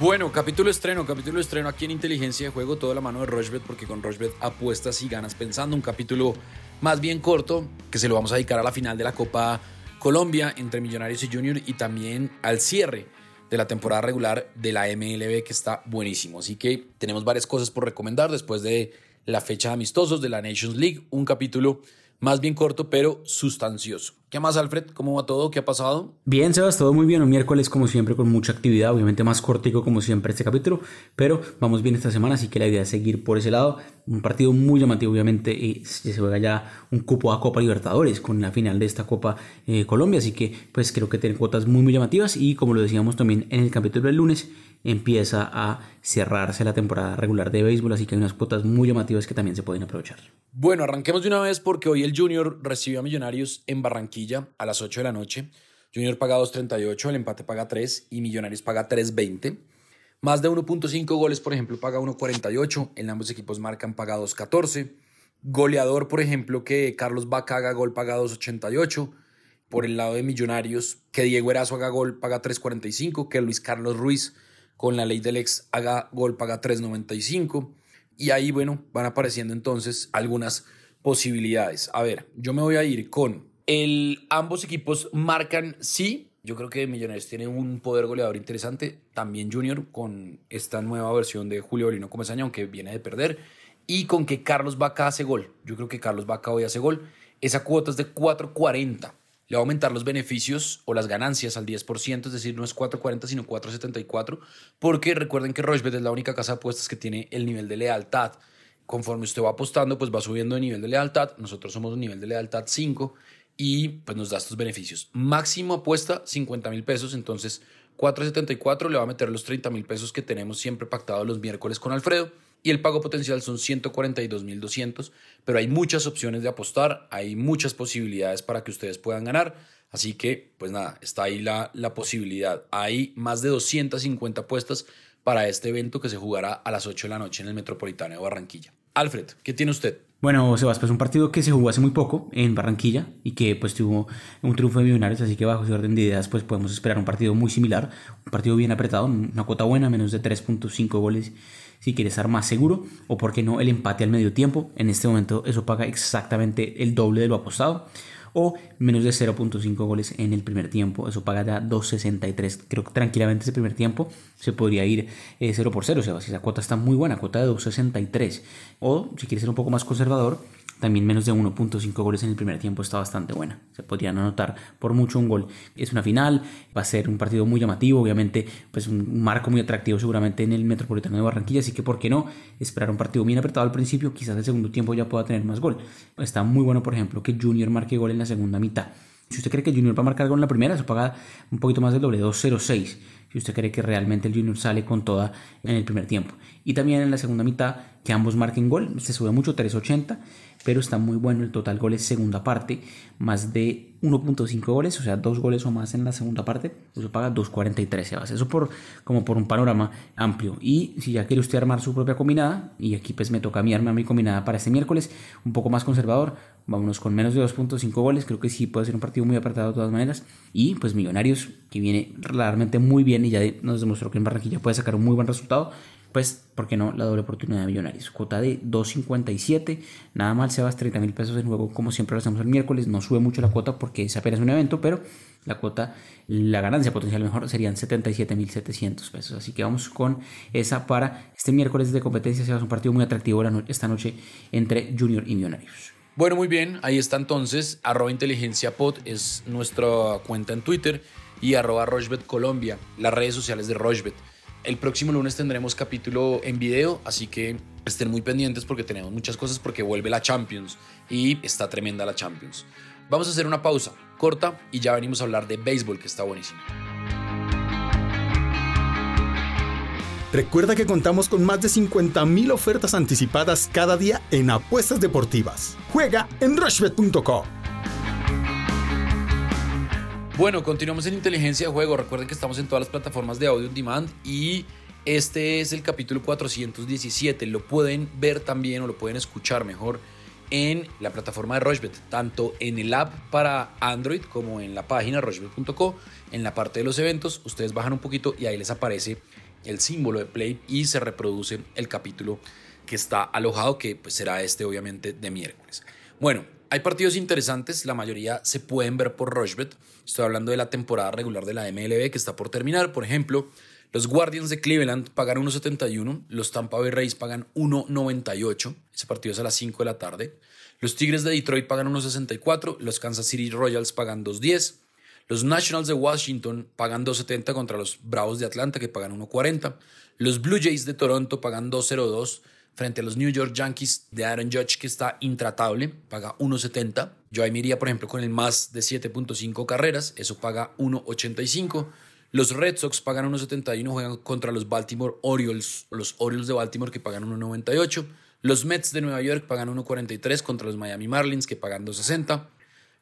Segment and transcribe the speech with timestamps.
[0.00, 3.62] Bueno, capítulo estreno, capítulo estreno aquí en Inteligencia de Juego, toda la mano de Rochbet,
[3.62, 5.74] porque con Rochbet apuestas y ganas pensando.
[5.74, 6.34] Un capítulo
[6.80, 9.60] más bien corto, que se lo vamos a dedicar a la final de la Copa
[9.98, 13.06] Colombia entre Millonarios y Junior y también al cierre
[13.50, 16.38] de la temporada regular de la MLB, que está buenísimo.
[16.38, 18.92] Así que tenemos varias cosas por recomendar después de
[19.26, 21.80] la fecha de amistosos de la Nations League, un capítulo
[22.20, 24.14] más bien corto, pero sustancioso.
[24.30, 24.88] ¿Qué más, Alfred?
[24.92, 25.50] ¿Cómo va todo?
[25.50, 26.12] ¿Qué ha pasado?
[26.26, 27.22] Bien, Sebas, todo muy bien.
[27.22, 28.92] Un miércoles, como siempre, con mucha actividad.
[28.92, 30.80] Obviamente más cortico, como siempre, este capítulo.
[31.16, 33.78] Pero vamos bien esta semana, así que la idea es seguir por ese lado.
[34.08, 35.52] Un partido muy llamativo, obviamente.
[35.52, 39.36] Y se juega ya un cupo a Copa Libertadores con la final de esta Copa
[39.66, 40.18] eh, Colombia.
[40.18, 42.36] Así que, pues creo que tienen cuotas muy, muy llamativas.
[42.36, 44.50] Y como lo decíamos también en el capítulo del lunes,
[44.84, 47.92] empieza a cerrarse la temporada regular de béisbol.
[47.92, 50.18] Así que hay unas cuotas muy llamativas que también se pueden aprovechar.
[50.52, 54.64] Bueno, arranquemos de una vez porque hoy el Junior recibió a Millonarios en Barranquilla a
[54.64, 55.50] las 8 de la noche.
[55.94, 59.58] Junior paga 2.38, el empate paga 3 y Millonarios paga 3.20.
[60.20, 62.90] Más de 1.5 goles, por ejemplo, paga 1.48.
[62.96, 64.92] En ambos equipos marcan paga 2.14.
[65.42, 69.12] Goleador, por ejemplo, que Carlos Vaca haga gol paga 2.88.
[69.68, 73.28] Por el lado de Millonarios, que Diego Erazo haga gol paga 3.45.
[73.28, 74.34] Que Luis Carlos Ruiz,
[74.76, 77.72] con la ley del ex, haga gol paga 3.95.
[78.16, 80.64] Y ahí, bueno, van apareciendo entonces algunas
[81.02, 81.90] posibilidades.
[81.92, 86.32] A ver, yo me voy a ir con el ambos equipos marcan sí.
[86.42, 88.98] Yo creo que Millonarios tiene un poder goleador interesante.
[89.14, 93.38] También Junior con esta nueva versión de Julio Bolino Comesaña, aunque viene de perder.
[93.86, 95.52] Y con que Carlos Vaca hace gol.
[95.64, 97.08] Yo creo que Carlos Vaca hoy hace gol.
[97.40, 99.12] Esa cuota es de 4.40
[99.48, 102.76] le va a aumentar los beneficios o las ganancias al 10%, es decir, no es
[102.76, 104.40] 4.40 sino 4.74,
[104.78, 107.78] porque recuerden que Rochebet es la única casa de apuestas que tiene el nivel de
[107.78, 108.32] lealtad.
[108.84, 111.36] Conforme usted va apostando, pues va subiendo de nivel de lealtad.
[111.38, 113.14] Nosotros somos un nivel de lealtad 5
[113.58, 115.10] y pues nos da estos beneficios.
[115.12, 117.60] Máximo apuesta 50 mil pesos, entonces
[117.98, 121.80] 4.74 le va a meter los 30 mil pesos que tenemos siempre pactados los miércoles
[121.80, 122.30] con Alfredo
[122.62, 125.10] y el pago potencial son 142.200,
[125.44, 129.56] pero hay muchas opciones de apostar, hay muchas posibilidades para que ustedes puedan ganar,
[129.90, 132.64] así que pues nada, está ahí la, la posibilidad.
[132.70, 134.86] Hay más de 250 apuestas
[135.24, 138.14] para este evento que se jugará a las 8 de la noche en el Metropolitano
[138.14, 138.72] de Barranquilla.
[138.98, 139.98] Alfred, ¿qué tiene usted?
[140.20, 143.54] Bueno, Sebas, pues un partido que se jugó hace muy poco en Barranquilla y que
[143.54, 144.08] pues tuvo
[144.42, 147.04] un triunfo de Millonarios, así que bajo ese orden de ideas pues podemos esperar un
[147.04, 147.90] partido muy similar,
[148.26, 151.32] un partido bien apretado, una cuota buena, menos de 3.5 goles
[151.78, 154.72] si quieres estar más seguro o por qué no el empate al medio tiempo.
[154.74, 157.86] En este momento eso paga exactamente el doble de lo apostado
[158.38, 161.08] o menos de 0.5 goles en el primer tiempo.
[161.08, 162.60] Eso paga ya 2.63.
[162.68, 165.08] Creo que tranquilamente ese primer tiempo se podría ir
[165.40, 166.00] 0 eh, por 0.
[166.00, 168.42] O sea, esa cuota está muy buena, cuota de 2.63.
[168.80, 170.38] O si quieres ser un poco más conservador,
[170.80, 173.60] también menos de 1.5 goles en el primer tiempo está bastante buena.
[173.72, 175.46] Se podrían anotar por mucho un gol.
[175.76, 176.42] Es una final,
[176.76, 180.52] va a ser un partido muy llamativo, obviamente, pues un marco muy atractivo seguramente en
[180.52, 182.26] el Metropolitano de Barranquilla, así que por qué no
[182.60, 185.60] esperar un partido bien apretado al principio, quizás el segundo tiempo ya pueda tener más
[185.60, 185.78] gol.
[186.18, 188.88] Está muy bueno, por ejemplo, que Junior marque gol en la segunda mitad.
[189.30, 191.14] Si usted cree que Junior va a marcar gol en la primera, eso paga
[191.50, 192.96] un poquito más del doble, 2.06
[193.30, 196.34] si usted cree que realmente el Junior sale con toda en el primer tiempo.
[196.64, 200.18] Y también en la segunda mitad, que ambos marquen gol, se sube mucho, 3.80,
[200.68, 202.82] pero está muy bueno el total goles segunda parte,
[203.18, 207.10] más de 1.5 goles, o sea, dos goles o más en la segunda parte, eso
[207.10, 208.68] paga 2.43 Eso por,
[209.02, 210.58] como por un panorama amplio.
[210.60, 213.62] Y si ya quiere usted armar su propia combinada, y aquí pues me toca a
[213.62, 215.10] mí armar mi combinada para este miércoles,
[215.46, 216.36] un poco más conservador,
[216.66, 219.68] vámonos con menos de 2.5 goles, creo que sí puede ser un partido muy apretado
[219.68, 220.22] de todas maneras.
[220.52, 224.58] Y pues Millonarios, que viene realmente muy bien y ya nos demostró que en Barranquilla
[224.58, 225.72] puede sacar un muy buen resultado,
[226.12, 226.92] pues, ¿por qué no?
[226.92, 228.10] La doble oportunidad de Millonarios.
[228.10, 229.80] Cuota de 2.57,
[230.14, 232.86] nada mal, se va 30 mil pesos en juego, como siempre lo hacemos el miércoles.
[232.86, 235.00] No sube mucho la cuota porque es apenas un evento, pero
[235.44, 235.94] la cuota,
[236.26, 239.38] la ganancia potencial mejor serían 77.700 pesos.
[239.38, 240.18] Así que vamos con
[240.52, 242.44] esa para este miércoles de competencia.
[242.44, 244.14] Se va a un partido muy atractivo esta noche
[244.52, 245.92] entre Junior y Millonarios.
[246.16, 248.74] Bueno, muy bien, ahí está entonces, arroba inteligencia
[249.04, 249.86] es nuestra
[250.26, 251.00] cuenta en Twitter
[251.40, 254.14] y arroba Rochbet Colombia, las redes sociales de Rochbet.
[254.64, 259.36] El próximo lunes tendremos capítulo en video, así que estén muy pendientes porque tenemos muchas
[259.36, 260.76] cosas porque vuelve la Champions
[261.08, 262.66] y está tremenda la Champions.
[263.08, 266.24] Vamos a hacer una pausa corta y ya venimos a hablar de béisbol que está
[266.24, 266.60] buenísimo.
[270.32, 275.76] Recuerda que contamos con más de 50.000 ofertas anticipadas cada día en apuestas deportivas.
[275.90, 277.57] Juega en rushbet.com.
[280.38, 281.96] Bueno, continuamos en Inteligencia de Juego.
[281.96, 284.66] Recuerden que estamos en todas las plataformas de audio on demand y
[285.04, 287.44] este es el capítulo 417.
[287.46, 289.98] Lo pueden ver también o lo pueden escuchar mejor
[290.52, 295.20] en la plataforma de Rochbet, tanto en el app para Android como en la página
[295.20, 295.96] rochbet.co.
[296.30, 299.20] En la parte de los eventos, ustedes bajan un poquito y ahí les aparece
[299.64, 302.38] el símbolo de play y se reproduce el capítulo
[302.86, 305.82] que está alojado, que pues, será este obviamente de miércoles.
[306.20, 309.74] Bueno, hay partidos interesantes, la mayoría se pueden ver por Rushbet.
[310.04, 312.92] Estoy hablando de la temporada regular de la MLB que está por terminar.
[312.92, 313.48] Por ejemplo,
[313.92, 319.38] los Guardians de Cleveland pagan 1.71, los Tampa Bay Rays pagan 1.98, ese partido es
[319.38, 320.38] a las 5 de la tarde.
[320.80, 324.74] Los Tigres de Detroit pagan 1.64, los Kansas City Royals pagan 2.10,
[325.28, 329.76] los Nationals de Washington pagan 2.70 contra los Bravos de Atlanta que pagan 1.40,
[330.18, 332.42] los Blue Jays de Toronto pagan 2.02
[332.78, 337.10] frente a los New York Yankees de Aaron Judge que está intratable, paga 1.70.
[337.32, 341.88] Yo ahí me por ejemplo, con el más de 7.5 carreras, eso paga 1.85.
[342.30, 347.00] Los Red Sox pagan 1.71, juegan contra los Baltimore Orioles, los Orioles de Baltimore que
[347.00, 348.06] pagan 1.98.
[348.42, 352.46] Los Mets de Nueva York pagan 1.43 contra los Miami Marlins que pagan 2.60.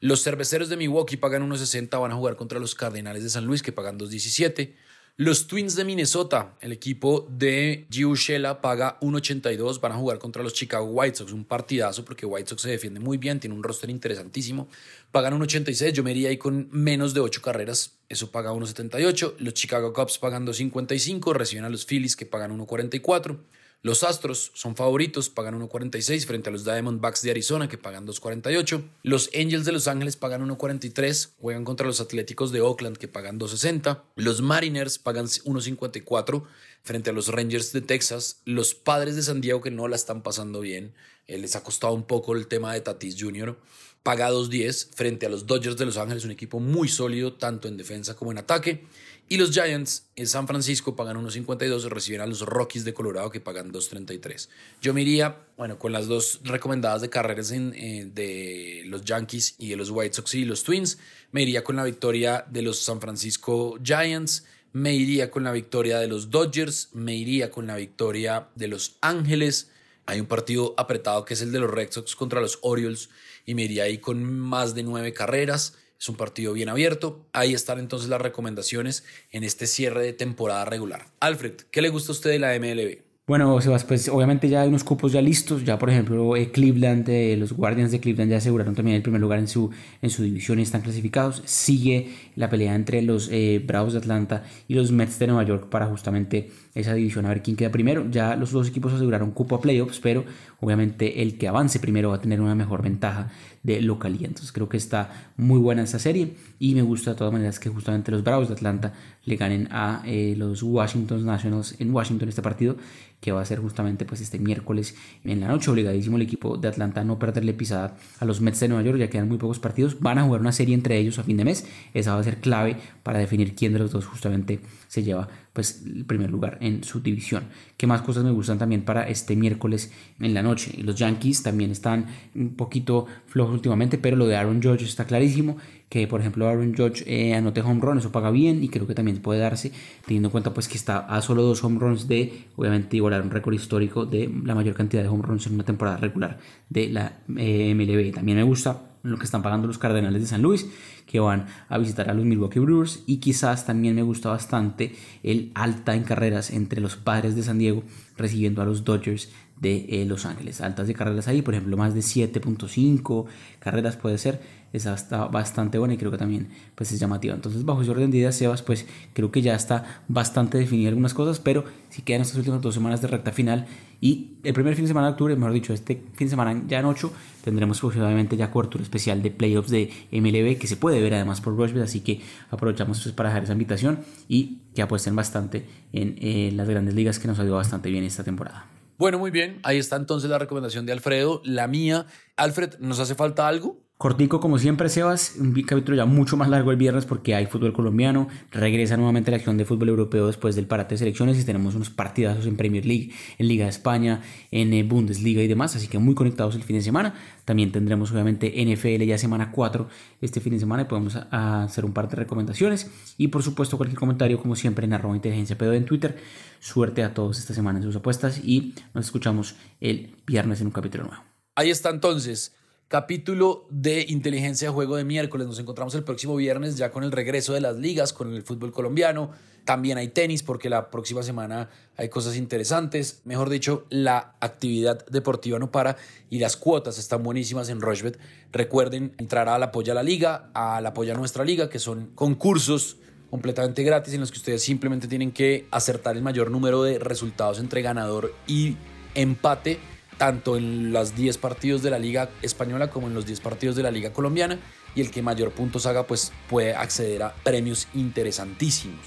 [0.01, 3.63] Los Cerveceros de Milwaukee pagan 1.60, van a jugar contra los Cardenales de San Luis
[3.63, 4.75] que pagan 2.17.
[5.19, 10.43] Los Twins de Minnesota, el equipo de Gio Shella paga 1.82, van a jugar contra
[10.43, 13.63] los Chicago White Sox, un partidazo porque White Sox se defiende muy bien, tiene un
[13.63, 14.69] roster interesantísimo.
[15.13, 19.37] Pagan 1.86, yo me iría ahí con menos de 8 carreras, eso paga 1.78.
[19.39, 23.39] Los Chicago Cubs pagan 2.55, reciben a los Phillies que pagan 1.44.
[23.83, 28.83] Los Astros son favoritos, pagan 1.46 frente a los Diamondbacks de Arizona que pagan 2.48.
[29.05, 33.39] Los Angels de Los Ángeles pagan 1.43, juegan contra los Atléticos de Oakland que pagan
[33.39, 34.03] 2.60.
[34.17, 36.43] Los Mariners pagan 1.54
[36.83, 38.41] frente a los Rangers de Texas.
[38.45, 40.93] Los Padres de San Diego que no la están pasando bien,
[41.27, 43.57] eh, les ha costado un poco el tema de Tatis Jr.
[44.03, 47.77] Paga 2.10 frente a los Dodgers de Los Ángeles, un equipo muy sólido tanto en
[47.77, 48.85] defensa como en ataque.
[49.29, 53.31] Y los Giants en San Francisco pagan 1.52 y reciben a los Rockies de Colorado
[53.31, 54.49] que pagan 2.33.
[54.81, 59.71] Yo me iría, bueno, con las dos recomendadas de carreras eh, de los Yankees y
[59.71, 60.99] de los White Sox y los Twins.
[61.33, 64.45] Me iría con la victoria de los San Francisco Giants.
[64.73, 66.91] Me iría con la victoria de los Dodgers.
[66.93, 69.73] Me iría con la victoria de los Ángeles.
[70.07, 73.11] Hay un partido apretado que es el de los Red Sox contra los Orioles
[73.45, 75.75] y me iría ahí con más de nueve carreras.
[75.99, 77.27] Es un partido bien abierto.
[77.33, 81.07] Ahí están entonces las recomendaciones en este cierre de temporada regular.
[81.21, 83.06] Alfred, ¿qué le gusta a usted de la MLB?
[83.29, 85.65] Bueno, Sebas, pues obviamente ya hay unos cupos ya listos.
[85.65, 89.21] Ya, por ejemplo, eh, Cleveland, eh, los Guardians de Cleveland ya aseguraron también el primer
[89.21, 89.69] lugar en su,
[90.01, 91.43] en su división y están clasificados.
[91.45, 95.69] Sigue la pelea entre los eh, Bravos de Atlanta y los Mets de Nueva York
[95.69, 98.07] para justamente esa división, a ver quién queda primero.
[98.09, 100.25] Ya los dos equipos aseguraron cupo a playoffs, pero
[100.61, 103.31] obviamente el que avance primero va a tener una mejor ventaja
[103.63, 104.27] de localidad.
[104.27, 107.69] Entonces creo que está muy buena esta serie y me gusta de todas maneras que
[107.69, 108.93] justamente los Bravos de Atlanta
[109.25, 112.77] le ganen a eh, los Washington Nationals en Washington este partido
[113.21, 114.95] que va a ser justamente pues este miércoles
[115.25, 115.71] en la noche.
[115.71, 118.99] Obligadísimo el equipo de Atlanta a no perderle pisada a los Mets de Nueva York.
[118.99, 119.99] Ya quedan muy pocos partidos.
[120.01, 121.67] Van a jugar una serie entre ellos a fin de mes.
[121.95, 125.83] Esa va a ser clave para definir quién de los dos justamente se lleva pues
[125.87, 127.45] el primer lugar en su división.
[127.79, 130.75] ¿Qué más cosas me gustan también para este miércoles en la noche?
[130.83, 135.57] Los Yankees también están un poquito flojos últimamente, pero lo de Aaron Judge está clarísimo,
[135.89, 138.95] que por ejemplo Aaron Judge eh, anote home run, eso paga bien y creo que
[138.95, 139.73] también puede darse
[140.05, 143.31] teniendo en cuenta pues que está a solo dos home runs de obviamente igualar un
[143.31, 146.39] récord histórico de la mayor cantidad de home runs en una temporada regular
[146.69, 148.15] de la eh, MLB.
[148.15, 150.67] También me gusta lo que están pagando los Cardenales de San Luis,
[151.07, 153.03] que van a visitar a los Milwaukee Brewers.
[153.07, 157.59] Y quizás también me gusta bastante el alta en carreras entre los padres de San
[157.59, 157.83] Diego
[158.17, 160.61] recibiendo a los Dodgers de eh, Los Ángeles.
[160.61, 163.27] Altas de carreras ahí, por ejemplo, más de 7.5
[163.59, 164.41] carreras puede ser.
[164.73, 167.35] Esa está bastante buena y creo que también pues, es llamativa.
[167.35, 168.85] Entonces, bajo ese orden de ideas, Sebas, pues
[169.15, 173.01] creo que ya está bastante definido algunas cosas, pero si quedan estas últimas dos semanas
[173.01, 173.67] de recta final
[174.01, 176.81] y el primer fin de semana de octubre, mejor dicho, este fin de semana ya
[176.81, 177.11] en 8,
[177.43, 181.57] tendremos posiblemente ya cobertura especial de playoffs de MLB que se puede ver además por
[181.57, 182.21] Rushbet, así que
[182.51, 187.19] aprovechamos pues, para dejar esa invitación y que apuesten bastante en eh, las grandes ligas
[187.19, 188.76] que nos ha ido bastante bien esta temporada.
[188.99, 189.61] Bueno, muy bien.
[189.63, 191.43] Ahí está entonces la recomendación de Alfredo.
[191.45, 192.07] La mía.
[192.37, 193.86] Alfred, ¿nos hace falta algo?
[193.99, 197.73] Cortico, como siempre, Sebas, un capítulo ya mucho más largo el viernes porque hay fútbol
[197.73, 201.75] colombiano, regresa nuevamente la acción de fútbol europeo después del parate de selecciones y tenemos
[201.75, 205.89] unos partidazos en Premier League, en Liga de España, en eh, Bundesliga y demás, así
[205.89, 207.15] que muy conectados el fin de semana.
[207.47, 209.89] También tendremos obviamente NFL ya semana 4
[210.21, 213.99] este fin de semana y podemos hacer un par de recomendaciones y por supuesto cualquier
[213.99, 216.19] comentario como siempre en arroba inteligencia pedo en Twitter.
[216.61, 220.73] Suerte a todos esta semana en sus apuestas y nos escuchamos el viernes en un
[220.75, 221.25] capítulo nuevo.
[221.55, 222.55] Ahí está entonces
[222.89, 225.47] capítulo de Inteligencia de Juego de miércoles.
[225.47, 228.73] Nos encontramos el próximo viernes ya con el regreso de las ligas, con el fútbol
[228.73, 229.31] colombiano.
[229.65, 233.23] También hay tenis porque la próxima semana hay cosas interesantes.
[233.25, 235.97] Mejor dicho, la actividad deportiva no para
[236.31, 238.19] y las cuotas están buenísimas en Rochbet.
[238.53, 242.99] Recuerden entrar al apoyo a la liga, al apoyo a nuestra liga, que son concursos
[243.29, 247.59] completamente gratis en los que ustedes simplemente tienen que acertar el mayor número de resultados
[247.59, 248.77] entre ganador y
[249.17, 249.81] empate,
[250.19, 253.83] tanto en los 10 partidos de la Liga Española como en los 10 partidos de
[253.83, 254.59] la Liga Colombiana.
[254.95, 259.01] Y el que mayor puntos haga, pues puede acceder a premios interesantísimos.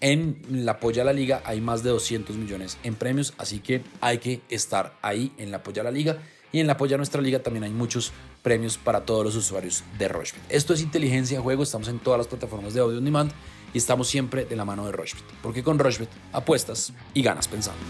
[0.00, 3.82] En la Apoya a la Liga hay más de 200 millones en premios, así que
[4.00, 6.18] hay que estar ahí en la Apoya a la Liga.
[6.52, 9.82] Y en la Apoya a nuestra liga también hay muchos premios para todos los usuarios
[9.98, 10.44] de Rochebet.
[10.50, 13.32] Esto es inteligencia de juego, estamos en todas las plataformas de audio on demand
[13.72, 17.80] y estamos siempre de la mano de Rochebet, porque con Rochebet apuestas y ganas pensando.